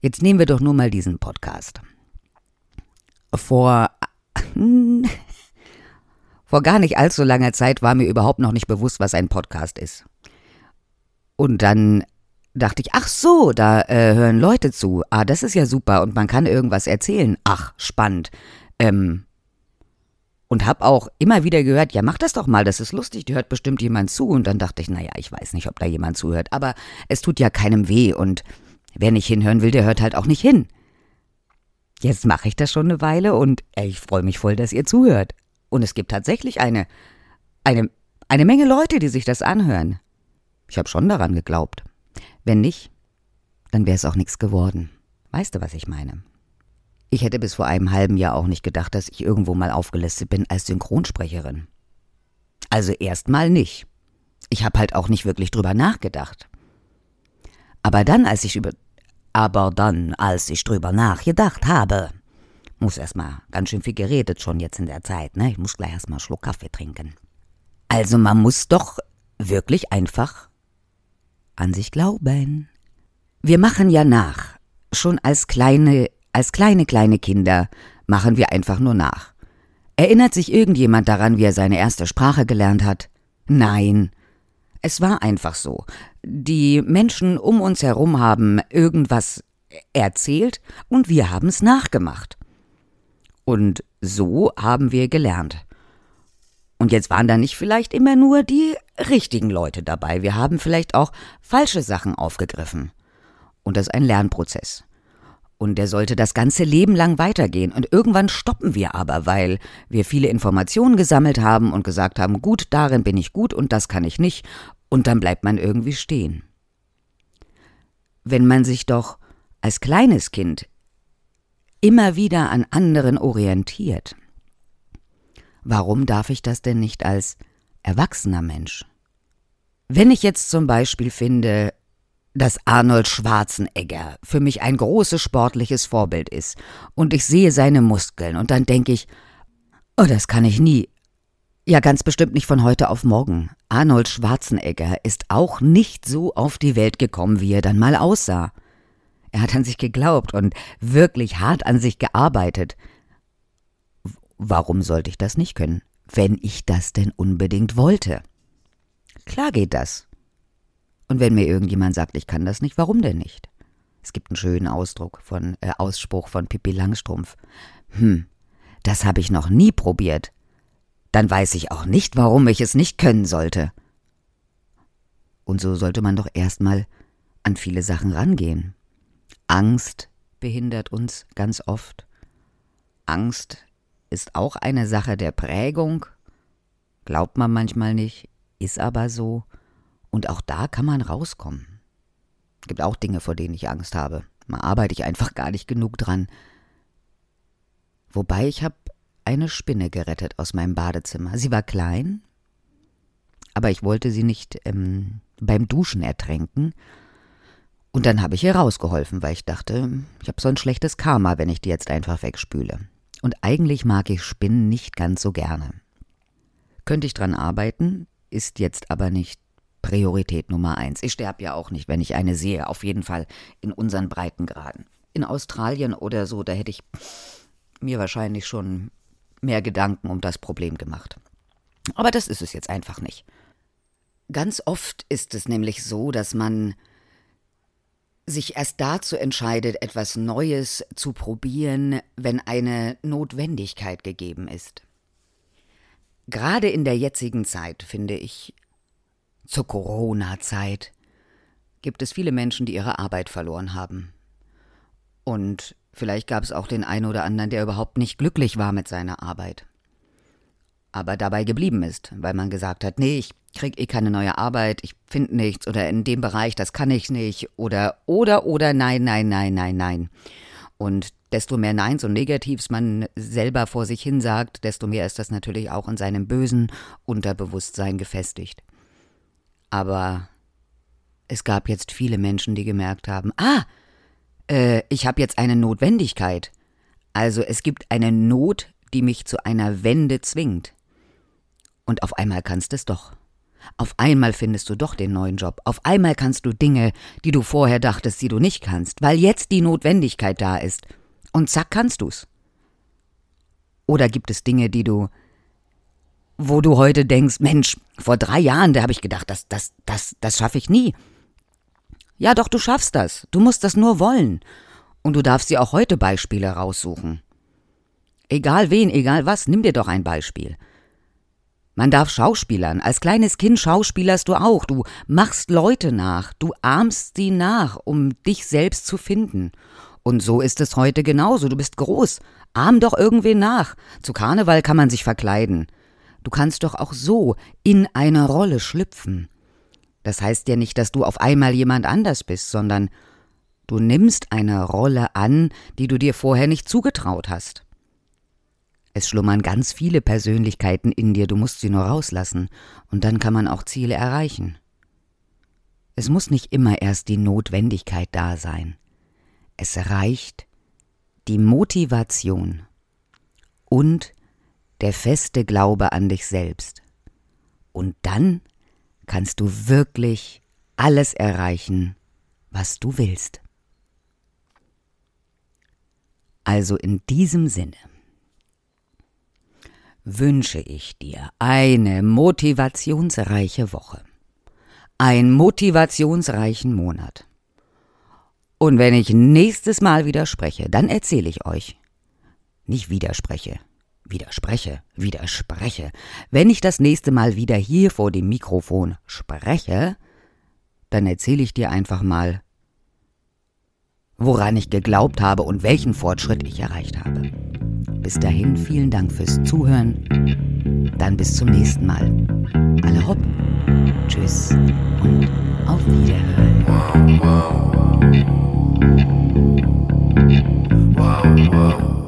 Jetzt 0.01 0.23
nehmen 0.23 0.39
wir 0.39 0.47
doch 0.47 0.61
nur 0.61 0.73
mal 0.73 0.91
diesen 0.91 1.19
Podcast. 1.19 1.83
Vor, 3.35 3.91
vor 6.45 6.63
gar 6.63 6.79
nicht 6.79 6.99
allzu 6.99 7.25
langer 7.25 7.53
Zeit 7.53 7.83
war 7.83 7.95
mir 7.95 8.09
überhaupt 8.09 8.39
noch 8.39 8.53
nicht 8.53 8.67
bewusst, 8.67 9.01
was 9.01 9.15
ein 9.15 9.29
Podcast 9.29 9.79
ist. 9.79 10.05
Und 11.37 11.63
dann 11.63 12.05
dachte 12.55 12.83
ich, 12.83 12.93
ach 12.93 13.09
so, 13.09 13.53
da 13.53 13.83
äh, 13.83 14.15
hören 14.15 14.41
Leute 14.41 14.73
zu. 14.73 15.03
Ah, 15.11 15.25
das 15.25 15.43
ist 15.43 15.55
ja 15.55 15.67
super 15.67 16.03
und 16.03 16.15
man 16.15 16.27
kann 16.27 16.47
irgendwas 16.47 16.87
erzählen. 16.87 17.37
Ach, 17.45 17.73
spannend. 17.77 18.31
Ähm, 18.79 19.25
und 20.49 20.67
hab 20.67 20.83
auch 20.83 21.09
immer 21.19 21.45
wieder 21.45 21.63
gehört, 21.63 21.93
ja, 21.93 22.03
mach 22.03 22.19
das 22.19 22.33
doch 22.33 22.49
mal, 22.49 22.65
das 22.65 22.81
ist 22.81 22.93
lustig, 22.93 23.25
die 23.25 23.35
hört 23.35 23.49
bestimmt 23.49 23.81
jemand 23.83 24.11
zu. 24.11 24.29
Und 24.29 24.49
dann 24.49 24.59
dachte 24.59 24.83
ich, 24.83 24.91
naja, 24.91 25.13
ich 25.17 25.31
weiß 25.31 25.53
nicht, 25.53 25.69
ob 25.69 25.79
da 25.79 25.87
jemand 25.87 26.17
zuhört, 26.17 26.53
aber 26.53 26.75
es 27.09 27.23
tut 27.23 27.39
ja 27.39 27.51
keinem 27.51 27.89
weh 27.89 28.13
und 28.13 28.43
wer 28.95 29.13
nicht 29.13 29.27
hinhören 29.27 29.63
will, 29.63 29.71
der 29.71 29.85
hört 29.85 30.01
halt 30.01 30.17
auch 30.17 30.27
nicht 30.27 30.41
hin. 30.41 30.67
Jetzt 32.01 32.25
mache 32.25 32.49
ich 32.49 32.57
das 32.57 32.73
schon 32.73 32.87
eine 32.87 33.01
Weile 33.01 33.35
und 33.35 33.63
ich 33.77 34.01
freue 34.01 34.23
mich 34.23 34.39
voll, 34.39 34.57
dass 34.57 34.73
ihr 34.73 34.85
zuhört. 34.85 35.35
Und 35.69 35.83
es 35.83 35.95
gibt 35.95 36.11
tatsächlich 36.11 36.61
eine, 36.61 36.87
eine, 37.63 37.91
eine 38.29 38.45
Menge 38.45 38.65
Leute, 38.65 38.99
die 38.99 39.09
sich 39.09 39.25
das 39.25 39.43
anhören. 39.43 40.01
Ich 40.69 40.79
habe 40.79 40.89
schon 40.89 41.09
daran 41.09 41.35
geglaubt. 41.35 41.85
Wenn 42.45 42.61
nicht, 42.61 42.91
dann 43.71 43.87
wäre 43.87 43.97
es 43.97 44.05
auch 44.05 44.17
nichts 44.17 44.39
geworden. 44.39 44.91
Weißt 45.31 45.55
du, 45.55 45.61
was 45.61 45.75
ich 45.75 45.87
meine? 45.87 46.23
Ich 47.11 47.23
hätte 47.23 47.39
bis 47.39 47.55
vor 47.55 47.67
einem 47.67 47.91
halben 47.91 48.17
Jahr 48.17 48.35
auch 48.35 48.47
nicht 48.47 48.63
gedacht, 48.63 48.95
dass 48.95 49.09
ich 49.09 49.23
irgendwo 49.23 49.55
mal 49.55 49.71
aufgelistet 49.71 50.31
bin 50.31 50.47
als 50.49 50.67
Synchronsprecherin. 50.67 51.67
Also 52.71 52.93
erstmal 52.93 53.51
nicht. 53.51 53.87
Ich 54.49 54.65
habe 54.65 54.79
halt 54.79 54.95
auch 54.95 55.09
nicht 55.09 55.27
wirklich 55.27 55.51
drüber 55.51 55.75
nachgedacht. 55.75 56.49
Aber 57.83 58.05
dann, 58.05 58.27
als 58.27 58.45
ich 58.45 58.57
über 58.57 58.71
aber 59.33 59.71
dann, 59.71 60.15
als 60.15 60.51
ich 60.51 60.65
drüber 60.65 60.93
nachgedacht 60.93 61.67
habe, 61.67 62.11
muss 62.79 62.99
erstmal 62.99 63.39
ganz 63.51 63.71
schön 63.71 63.83
viel 63.83 63.95
geredet 63.95 64.41
schon 64.41 64.59
jetzt 64.59 64.79
in 64.79 64.87
der 64.87 65.03
Zeit, 65.03 65.37
ne? 65.37 65.51
Ich 65.51 65.59
muss 65.59 65.77
gleich 65.77 65.93
erstmal 65.93 66.17
einen 66.17 66.21
Schluck 66.21 66.43
Kaffee 66.43 66.71
trinken. 66.71 67.15
Also 67.89 68.19
man 68.19 68.41
muss 68.41 68.69
doch 68.69 68.99
wirklich 69.39 69.93
einfach 69.93 70.49
an 71.57 71.75
sich 71.75 71.91
glauben. 71.91 72.69
Wir 73.43 73.59
machen 73.59 73.91
ja 73.91 74.05
nach. 74.05 74.57
Schon 74.93 75.19
als 75.23 75.47
kleine, 75.47 76.11
als 76.33 76.53
kleine, 76.53 76.87
kleine 76.87 77.19
Kinder 77.19 77.69
machen 78.07 78.37
wir 78.37 78.53
einfach 78.53 78.79
nur 78.79 78.95
nach. 78.95 79.35
Erinnert 79.97 80.35
sich 80.35 80.53
irgendjemand 80.53 81.09
daran, 81.09 81.37
wie 81.37 81.45
er 81.45 81.53
seine 81.53 81.79
erste 81.79 82.07
Sprache 82.07 82.47
gelernt 82.47 82.85
hat? 82.85 83.11
Nein. 83.47 84.11
Es 84.83 85.01
war 85.01 85.23
einfach 85.23 85.55
so. 85.55 85.85
Die 86.23 86.83
Menschen 86.83 87.39
um 87.39 87.61
uns 87.61 87.83
herum 87.83 88.21
haben 88.21 88.61
irgendwas 88.71 89.43
erzählt 89.93 90.61
und 90.89 91.09
wir 91.09 91.31
haben 91.31 91.49
es 91.49 91.63
nachgemacht. 91.63 92.37
Und 93.45 93.85
so 94.01 94.53
haben 94.59 94.93
wir 94.93 95.09
gelernt. 95.09 95.65
Und 96.79 96.93
jetzt 96.93 97.11
waren 97.11 97.29
da 97.29 97.37
nicht 97.37 97.57
vielleicht 97.57 97.93
immer 97.93 98.17
nur 98.17 98.43
die 98.43 98.75
richtigen 99.11 99.51
Leute 99.51 99.83
dabei. 99.83 100.23
Wir 100.23 100.35
haben 100.35 100.59
vielleicht 100.59 100.95
auch 100.95 101.13
falsche 101.41 101.83
Sachen 101.83 102.15
aufgegriffen. 102.15 102.91
Und 103.63 103.77
das 103.77 103.89
ist 103.89 103.95
ein 103.95 104.03
Lernprozess. 104.03 104.85
Und 105.59 105.75
der 105.75 105.89
sollte 105.89 106.17
das 106.17 106.33
ganze 106.33 106.65
Leben 106.65 106.97
lang 106.97 107.19
weitergehen. 107.19 107.71
Und 107.71 107.93
irgendwann 107.93 108.31
stoppen 108.31 108.75
wir 108.75 108.95
aber, 108.95 109.27
weil 109.27 109.59
wir 109.91 110.07
viele 110.07 110.29
Informationen 110.29 110.97
gesammelt 110.97 111.39
haben 111.39 111.75
und 111.75 111.85
gesagt 111.85 112.19
haben, 112.19 112.41
gut, 112.41 112.69
darin 112.71 113.05
bin 113.05 113.19
ich 113.19 113.35
gut 113.35 113.53
und 113.53 113.73
das 113.73 113.87
kann 113.89 114.05
ich 114.05 114.19
nicht. 114.19 114.47
Und 114.91 115.07
dann 115.07 115.21
bleibt 115.21 115.45
man 115.45 115.57
irgendwie 115.57 115.95
stehen. 115.95 116.43
Wenn 118.25 118.47
man 118.47 118.65
sich 118.65 118.85
doch 118.85 119.19
als 119.63 119.81
kleines 119.81 120.31
Kind 120.31 120.69
immer 121.81 122.17
wieder 122.17 122.51
an 122.51 122.67
anderen 122.71 123.17
orientiert, 123.17 124.15
Warum 125.63 126.07
darf 126.07 126.31
ich 126.31 126.43
das 126.43 126.63
denn 126.63 126.81
nicht 126.81 127.05
als 127.05 127.37
erwachsener 127.83 128.43
Mensch? 128.43 128.85
Wenn 129.89 130.11
ich 130.11 130.23
jetzt 130.23 130.51
zum 130.51 130.67
Beispiel 130.67 131.11
finde, 131.11 131.75
dass 132.33 132.59
Arnold 132.65 133.09
Schwarzenegger 133.09 134.17
für 134.23 134.41
mich 134.41 134.63
ein 134.63 134.77
großes 134.77 135.21
sportliches 135.21 135.87
Vorbild 135.87 136.29
ist 136.29 136.57
und 136.95 137.13
ich 137.13 137.25
sehe 137.25 137.51
seine 137.51 137.83
Muskeln 137.83 138.37
und 138.37 138.51
dann 138.51 138.65
denke 138.65 138.93
ich, 138.93 139.09
oh, 139.97 140.05
das 140.05 140.29
kann 140.29 140.45
ich 140.45 140.61
nie. 140.61 140.89
Ja, 141.71 141.79
ganz 141.79 142.03
bestimmt 142.03 142.35
nicht 142.35 142.47
von 142.47 142.65
heute 142.65 142.91
auf 142.91 143.05
morgen. 143.05 143.51
Arnold 143.69 144.09
Schwarzenegger 144.09 145.05
ist 145.05 145.27
auch 145.29 145.61
nicht 145.61 146.05
so 146.05 146.35
auf 146.35 146.59
die 146.59 146.75
Welt 146.75 146.99
gekommen, 146.99 147.39
wie 147.39 147.53
er 147.53 147.63
dann 147.63 147.79
mal 147.79 147.95
aussah. 147.95 148.53
Er 149.31 149.41
hat 149.41 149.55
an 149.55 149.63
sich 149.63 149.79
geglaubt 149.79 150.35
und 150.35 150.53
wirklich 150.81 151.39
hart 151.39 151.65
an 151.67 151.79
sich 151.79 152.01
gearbeitet. 152.01 152.77
Warum 154.37 154.83
sollte 154.83 155.11
ich 155.11 155.17
das 155.17 155.37
nicht 155.37 155.55
können, 155.55 155.81
wenn 156.13 156.41
ich 156.43 156.67
das 156.67 156.93
denn 156.93 157.13
unbedingt 157.15 157.77
wollte? 157.77 158.25
Klar 159.25 159.53
geht 159.53 159.73
das. 159.73 160.09
Und 161.07 161.21
wenn 161.21 161.37
mir 161.37 161.47
irgendjemand 161.47 161.95
sagt, 161.95 162.17
ich 162.17 162.27
kann 162.27 162.45
das 162.45 162.63
nicht, 162.63 162.79
warum 162.79 163.01
denn 163.01 163.19
nicht? 163.19 163.49
Es 164.03 164.13
gibt 164.13 164.33
einen 164.33 164.37
schönen 164.37 164.67
Ausdruck 164.67 165.21
von 165.23 165.57
äh, 165.61 165.71
Ausspruch 165.79 166.27
von 166.27 166.49
Pippi 166.49 166.73
Langstrumpf. 166.73 167.37
Hm, 167.91 168.27
das 168.83 169.05
habe 169.05 169.21
ich 169.21 169.31
noch 169.31 169.51
nie 169.51 169.71
probiert. 169.71 170.33
Dann 171.13 171.29
weiß 171.29 171.55
ich 171.55 171.73
auch 171.73 171.87
nicht, 171.87 172.17
warum 172.17 172.47
ich 172.49 172.61
es 172.61 172.75
nicht 172.75 172.99
können 172.99 173.25
sollte. 173.25 173.73
Und 175.45 175.61
so 175.61 175.75
sollte 175.75 176.03
man 176.03 176.17
doch 176.17 176.29
erstmal 176.33 176.87
an 177.43 177.57
viele 177.57 177.83
Sachen 177.83 178.13
rangehen. 178.13 178.75
Angst 179.49 180.09
behindert 180.39 180.93
uns 180.93 181.27
ganz 181.35 181.63
oft. 181.67 182.07
Angst 183.07 183.59
ist 184.11 184.35
auch 184.35 184.57
eine 184.57 184.87
Sache 184.87 185.17
der 185.17 185.33
Prägung. 185.33 186.07
Glaubt 187.05 187.37
man 187.39 187.53
manchmal 187.53 187.95
nicht, 187.95 188.29
ist 188.59 188.79
aber 188.79 189.09
so. 189.09 189.45
Und 190.11 190.29
auch 190.29 190.41
da 190.41 190.69
kann 190.69 190.85
man 190.85 191.03
rauskommen. 191.03 191.81
Gibt 192.67 192.83
auch 192.83 192.97
Dinge, 192.97 193.21
vor 193.21 193.35
denen 193.35 193.55
ich 193.55 193.69
Angst 193.69 193.95
habe. 193.95 194.25
Da 194.47 194.61
arbeite 194.61 194.93
ich 194.93 195.05
einfach 195.05 195.35
gar 195.35 195.51
nicht 195.51 195.67
genug 195.67 195.97
dran. 195.97 196.29
Wobei 198.13 198.49
ich 198.49 198.63
habe 198.63 198.75
eine 199.31 199.49
Spinne 199.49 199.91
gerettet 199.91 200.35
aus 200.39 200.55
meinem 200.55 200.75
Badezimmer. 200.75 201.39
Sie 201.39 201.53
war 201.53 201.63
klein, 201.63 202.23
aber 203.55 203.71
ich 203.71 203.85
wollte 203.85 204.11
sie 204.11 204.25
nicht 204.25 204.59
ähm, 204.65 205.21
beim 205.41 205.69
Duschen 205.69 206.03
ertränken. 206.03 206.75
Und 207.93 208.07
dann 208.07 208.23
habe 208.23 208.35
ich 208.35 208.43
ihr 208.43 208.57
rausgeholfen, 208.57 209.23
weil 209.23 209.33
ich 209.33 209.45
dachte, 209.45 209.89
ich 210.21 210.29
habe 210.29 210.41
so 210.41 210.49
ein 210.49 210.57
schlechtes 210.57 210.97
Karma, 210.97 211.39
wenn 211.39 211.49
ich 211.49 211.61
die 211.61 211.69
jetzt 211.69 211.91
einfach 211.91 212.23
wegspüle. 212.23 212.81
Und 213.23 213.37
eigentlich 213.43 213.85
mag 213.85 214.11
ich 214.11 214.23
Spinnen 214.23 214.69
nicht 214.69 214.97
ganz 214.97 215.23
so 215.23 215.31
gerne. 215.31 215.75
Könnte 216.85 217.07
ich 217.07 217.15
dran 217.15 217.35
arbeiten, 217.35 218.09
ist 218.31 218.59
jetzt 218.59 218.91
aber 218.91 219.11
nicht 219.11 219.41
Priorität 219.81 220.51
Nummer 220.51 220.77
eins. 220.77 221.05
Ich 221.05 221.13
sterbe 221.13 221.43
ja 221.45 221.55
auch 221.55 221.71
nicht, 221.71 221.87
wenn 221.87 222.01
ich 222.01 222.17
eine 222.17 222.35
sehe, 222.35 222.69
auf 222.69 222.83
jeden 222.83 223.05
Fall 223.05 223.27
in 223.61 223.73
unseren 223.73 224.09
Breitengraden. 224.09 224.87
In 225.13 225.25
Australien 225.25 225.95
oder 225.95 226.27
so, 226.27 226.43
da 226.43 226.53
hätte 226.53 226.71
ich 226.71 226.81
mir 227.81 227.99
wahrscheinlich 227.99 228.47
schon 228.47 228.91
mehr 229.41 229.63
Gedanken 229.63 230.09
um 230.09 230.21
das 230.21 230.39
Problem 230.39 230.77
gemacht. 230.77 231.17
Aber 231.95 232.11
das 232.11 232.29
ist 232.29 232.43
es 232.43 232.53
jetzt 232.53 232.71
einfach 232.71 233.01
nicht. 233.01 233.25
Ganz 234.31 234.63
oft 234.65 235.05
ist 235.09 235.35
es 235.35 235.49
nämlich 235.49 235.83
so, 235.83 236.11
dass 236.11 236.35
man 236.35 236.75
sich 238.27 238.57
erst 238.57 238.81
dazu 238.81 239.17
entscheidet, 239.17 239.83
etwas 239.83 240.17
Neues 240.17 240.85
zu 240.95 241.13
probieren, 241.13 242.01
wenn 242.17 242.41
eine 242.41 242.97
Notwendigkeit 243.03 244.05
gegeben 244.05 244.47
ist. 244.47 244.83
Gerade 246.29 246.69
in 246.69 246.85
der 246.85 246.97
jetzigen 246.97 247.45
Zeit, 247.45 247.83
finde 247.83 248.15
ich, 248.15 248.55
zur 249.47 249.67
Corona-Zeit, 249.67 250.93
gibt 251.83 252.03
es 252.03 252.13
viele 252.13 252.31
Menschen, 252.31 252.67
die 252.67 252.75
ihre 252.75 253.01
Arbeit 253.01 253.29
verloren 253.29 253.75
haben. 253.75 254.13
Und 255.25 255.75
vielleicht 255.93 256.27
gab 256.27 256.43
es 256.43 256.53
auch 256.53 256.67
den 256.67 256.85
einen 256.85 257.07
oder 257.07 257.25
anderen, 257.25 257.51
der 257.51 257.63
überhaupt 257.63 257.99
nicht 257.99 258.19
glücklich 258.19 258.57
war 258.57 258.73
mit 258.73 258.89
seiner 258.89 259.23
Arbeit. 259.23 259.67
Aber 260.93 261.17
dabei 261.17 261.45
geblieben 261.45 261.83
ist, 261.83 262.13
weil 262.17 262.35
man 262.35 262.51
gesagt 262.51 262.85
hat, 262.85 262.99
nee, 262.99 263.19
ich 263.19 263.31
krieg 263.57 263.79
eh 263.81 263.87
keine 263.87 264.11
neue 264.11 264.39
Arbeit, 264.39 264.81
ich 264.83 264.95
finde 265.07 265.37
nichts 265.37 265.69
oder 265.69 265.89
in 265.89 266.05
dem 266.05 266.21
Bereich, 266.21 266.55
das 266.55 266.73
kann 266.73 266.91
ich 266.91 267.11
nicht 267.11 267.49
oder 267.57 267.97
oder 268.07 268.45
oder 268.45 268.73
nein, 268.73 269.05
nein, 269.05 269.29
nein, 269.29 269.55
nein, 269.55 269.77
nein. 269.77 270.11
Und 270.79 271.13
desto 271.33 271.57
mehr 271.57 271.75
Neins 271.75 272.05
und 272.05 272.13
Negativs 272.13 272.71
man 272.71 273.07
selber 273.15 273.67
vor 273.67 273.87
sich 273.87 274.03
hin 274.03 274.21
sagt, 274.21 274.65
desto 274.65 274.87
mehr 274.87 275.07
ist 275.07 275.19
das 275.19 275.31
natürlich 275.31 275.71
auch 275.71 275.89
in 275.89 275.97
seinem 275.97 276.27
bösen 276.27 276.73
Unterbewusstsein 277.05 277.99
gefestigt. 277.99 278.63
Aber 279.69 280.29
es 281.29 281.45
gab 281.45 281.69
jetzt 281.69 281.93
viele 281.93 282.19
Menschen, 282.19 282.55
die 282.55 282.65
gemerkt 282.65 283.07
haben, 283.07 283.33
ah, 283.37 283.65
äh, 284.51 284.83
ich 284.89 285.07
habe 285.07 285.21
jetzt 285.21 285.39
eine 285.39 285.57
Notwendigkeit. 285.57 286.51
Also 287.13 287.43
es 287.43 287.63
gibt 287.63 287.87
eine 287.89 288.13
Not, 288.13 288.73
die 288.93 289.03
mich 289.03 289.25
zu 289.25 289.45
einer 289.45 289.83
Wende 289.83 290.21
zwingt. 290.21 290.75
Und 291.87 292.03
auf 292.03 292.15
einmal 292.15 292.43
kannst 292.43 292.73
es 292.73 292.85
doch. 292.85 293.13
Auf 293.77 293.95
einmal 293.99 294.33
findest 294.33 294.69
du 294.71 294.75
doch 294.75 294.95
den 294.95 295.13
neuen 295.13 295.37
Job. 295.37 295.61
Auf 295.65 295.85
einmal 295.85 296.15
kannst 296.15 296.47
du 296.47 296.53
Dinge, 296.53 296.93
die 297.25 297.31
du 297.31 297.43
vorher 297.43 297.79
dachtest, 297.79 298.21
die 298.23 298.29
du 298.29 298.39
nicht 298.39 298.63
kannst, 298.63 299.03
weil 299.03 299.19
jetzt 299.19 299.51
die 299.51 299.61
Notwendigkeit 299.61 300.41
da 300.41 300.57
ist. 300.57 300.87
Und 301.33 301.51
zack, 301.51 301.71
kannst 301.71 302.01
du's. 302.01 302.27
Oder 303.87 304.09
gibt 304.09 304.31
es 304.31 304.45
Dinge, 304.45 304.71
die 304.71 304.85
du, 304.85 305.09
wo 306.39 306.61
du 306.61 306.77
heute 306.77 307.05
denkst, 307.05 307.41
Mensch, 307.41 307.77
vor 307.99 308.17
drei 308.17 308.39
Jahren, 308.39 308.73
da 308.73 308.83
habe 308.83 308.93
ich 308.93 309.03
gedacht, 309.03 309.29
das, 309.29 309.47
das, 309.49 309.73
das, 309.85 310.17
das 310.21 310.39
schaffe 310.39 310.59
ich 310.59 310.71
nie. 310.71 310.95
Ja, 312.21 312.35
doch, 312.35 312.49
du 312.49 312.59
schaffst 312.59 312.95
das. 312.97 313.27
Du 313.31 313.41
musst 313.41 313.65
das 313.65 313.79
nur 313.79 313.99
wollen. 313.99 314.41
Und 315.01 315.15
du 315.15 315.23
darfst 315.23 315.49
dir 315.49 315.63
auch 315.63 315.73
heute 315.73 315.97
Beispiele 315.97 316.51
raussuchen. 316.51 317.23
Egal 318.29 318.69
wen, 318.69 318.91
egal 318.91 319.25
was, 319.25 319.49
nimm 319.49 319.63
dir 319.63 319.73
doch 319.73 319.89
ein 319.89 320.05
Beispiel. 320.05 320.59
Man 321.77 321.91
darf 321.91 322.11
Schauspielern. 322.11 322.83
Als 322.83 323.01
kleines 323.01 323.39
Kind 323.39 323.59
schauspielerst 323.59 324.29
du 324.29 324.35
auch. 324.35 324.67
Du 324.67 324.85
machst 325.07 325.51
Leute 325.51 325.93
nach. 325.93 326.35
Du 326.39 326.53
ahmst 326.61 327.17
sie 327.17 327.31
nach, 327.31 327.79
um 327.83 328.11
dich 328.25 328.47
selbst 328.47 328.87
zu 328.87 328.99
finden. 328.99 329.51
Und 330.03 330.21
so 330.21 330.43
ist 330.43 330.61
es 330.61 330.77
heute 330.77 331.03
genauso. 331.03 331.49
Du 331.49 331.57
bist 331.57 331.79
groß. 331.79 332.21
Ahm 332.53 332.81
doch 332.81 332.93
irgendwen 332.93 333.39
nach. 333.39 333.77
Zu 334.03 334.13
Karneval 334.13 334.61
kann 334.61 334.77
man 334.77 334.91
sich 334.91 335.05
verkleiden. 335.05 335.69
Du 336.23 336.31
kannst 336.31 336.65
doch 336.65 336.75
auch 336.75 336.93
so 336.93 337.37
in 337.63 337.89
eine 337.95 338.27
Rolle 338.27 338.61
schlüpfen. 338.61 339.30
Das 340.11 340.23
heißt 340.23 340.49
ja 340.49 340.57
nicht, 340.57 340.77
dass 340.77 340.91
du 340.91 341.05
auf 341.05 341.21
einmal 341.21 341.55
jemand 341.55 341.87
anders 341.87 342.25
bist, 342.25 342.51
sondern 342.51 342.91
du 343.69 343.79
nimmst 343.79 344.33
eine 344.33 344.65
Rolle 344.65 345.15
an, 345.15 345.51
die 345.79 345.87
du 345.87 345.99
dir 346.01 346.15
vorher 346.15 346.49
nicht 346.49 346.69
zugetraut 346.69 347.29
hast. 347.29 347.65
Es 348.93 349.09
schlummern 349.09 349.41
ganz 349.41 349.73
viele 349.73 350.01
Persönlichkeiten 350.01 350.91
in 350.91 351.15
dir, 351.15 351.29
du 351.29 351.37
musst 351.37 351.61
sie 351.61 351.71
nur 351.71 351.85
rauslassen, 351.85 352.49
und 352.91 353.05
dann 353.05 353.21
kann 353.21 353.33
man 353.33 353.47
auch 353.47 353.63
Ziele 353.63 353.95
erreichen. 353.95 354.59
Es 355.95 356.09
muss 356.09 356.29
nicht 356.29 356.53
immer 356.53 356.83
erst 356.83 357.07
die 357.07 357.17
Notwendigkeit 357.17 358.09
da 358.11 358.37
sein. 358.37 358.75
Es 359.57 359.91
reicht 359.91 360.49
die 361.29 361.39
Motivation 361.39 362.63
und 363.65 364.13
der 364.81 364.93
feste 364.93 365.45
Glaube 365.45 365.93
an 365.93 366.09
dich 366.09 366.27
selbst. 366.27 366.83
Und 367.71 367.95
dann 368.03 368.41
kannst 369.11 369.41
du 369.41 369.51
wirklich 369.67 370.41
alles 370.77 371.15
erreichen, 371.15 371.97
was 372.53 372.79
du 372.79 372.97
willst. 372.97 373.41
Also 376.45 376.77
in 376.77 377.03
diesem 377.11 377.49
Sinne 377.49 377.77
wünsche 380.05 380.61
ich 380.61 380.97
dir 380.97 381.31
eine 381.41 382.05
motivationsreiche 382.05 383.73
Woche, 383.73 384.05
einen 384.97 385.33
motivationsreichen 385.33 386.73
Monat. 386.73 387.27
Und 388.59 388.79
wenn 388.79 388.95
ich 388.95 389.11
nächstes 389.11 389.81
Mal 389.81 390.05
widerspreche, 390.05 390.71
dann 390.71 390.89
erzähle 390.89 391.29
ich 391.29 391.45
euch. 391.47 391.77
Nicht 392.65 392.91
widerspreche, 392.91 393.59
widerspreche, 394.11 394.83
widerspreche, 394.95 395.91
wenn 396.31 396.51
ich 396.51 396.61
das 396.61 396.81
nächste 396.81 397.11
Mal 397.11 397.37
wieder 397.37 397.57
hier 397.57 397.91
vor 397.91 398.11
dem 398.11 398.29
Mikrofon 398.29 398.97
spreche, 399.07 399.97
dann 400.91 401.07
erzähle 401.07 401.43
ich 401.43 401.55
dir 401.55 401.71
einfach 401.71 402.03
mal, 402.03 402.43
woran 404.17 404.57
ich 404.57 404.71
geglaubt 404.71 405.21
habe 405.21 405.43
und 405.43 405.63
welchen 405.63 405.95
Fortschritt 405.95 406.47
ich 406.47 406.61
erreicht 406.61 406.99
habe. 406.99 407.31
Bis 408.01 408.19
dahin 408.19 408.57
vielen 408.57 408.91
Dank 408.91 409.13
fürs 409.13 409.43
Zuhören. 409.45 410.93
Dann 410.99 411.17
bis 411.17 411.37
zum 411.37 411.49
nächsten 411.49 411.87
Mal. 411.87 412.11
Alle 412.83 413.07
hopp. 413.07 413.19
Tschüss 414.09 414.51
und 415.03 415.29
auf 415.67 415.81
Wiederhören. 415.87 416.65
Wow, 416.67 416.95
wow. 417.23 417.51
Wow, 420.97 422.00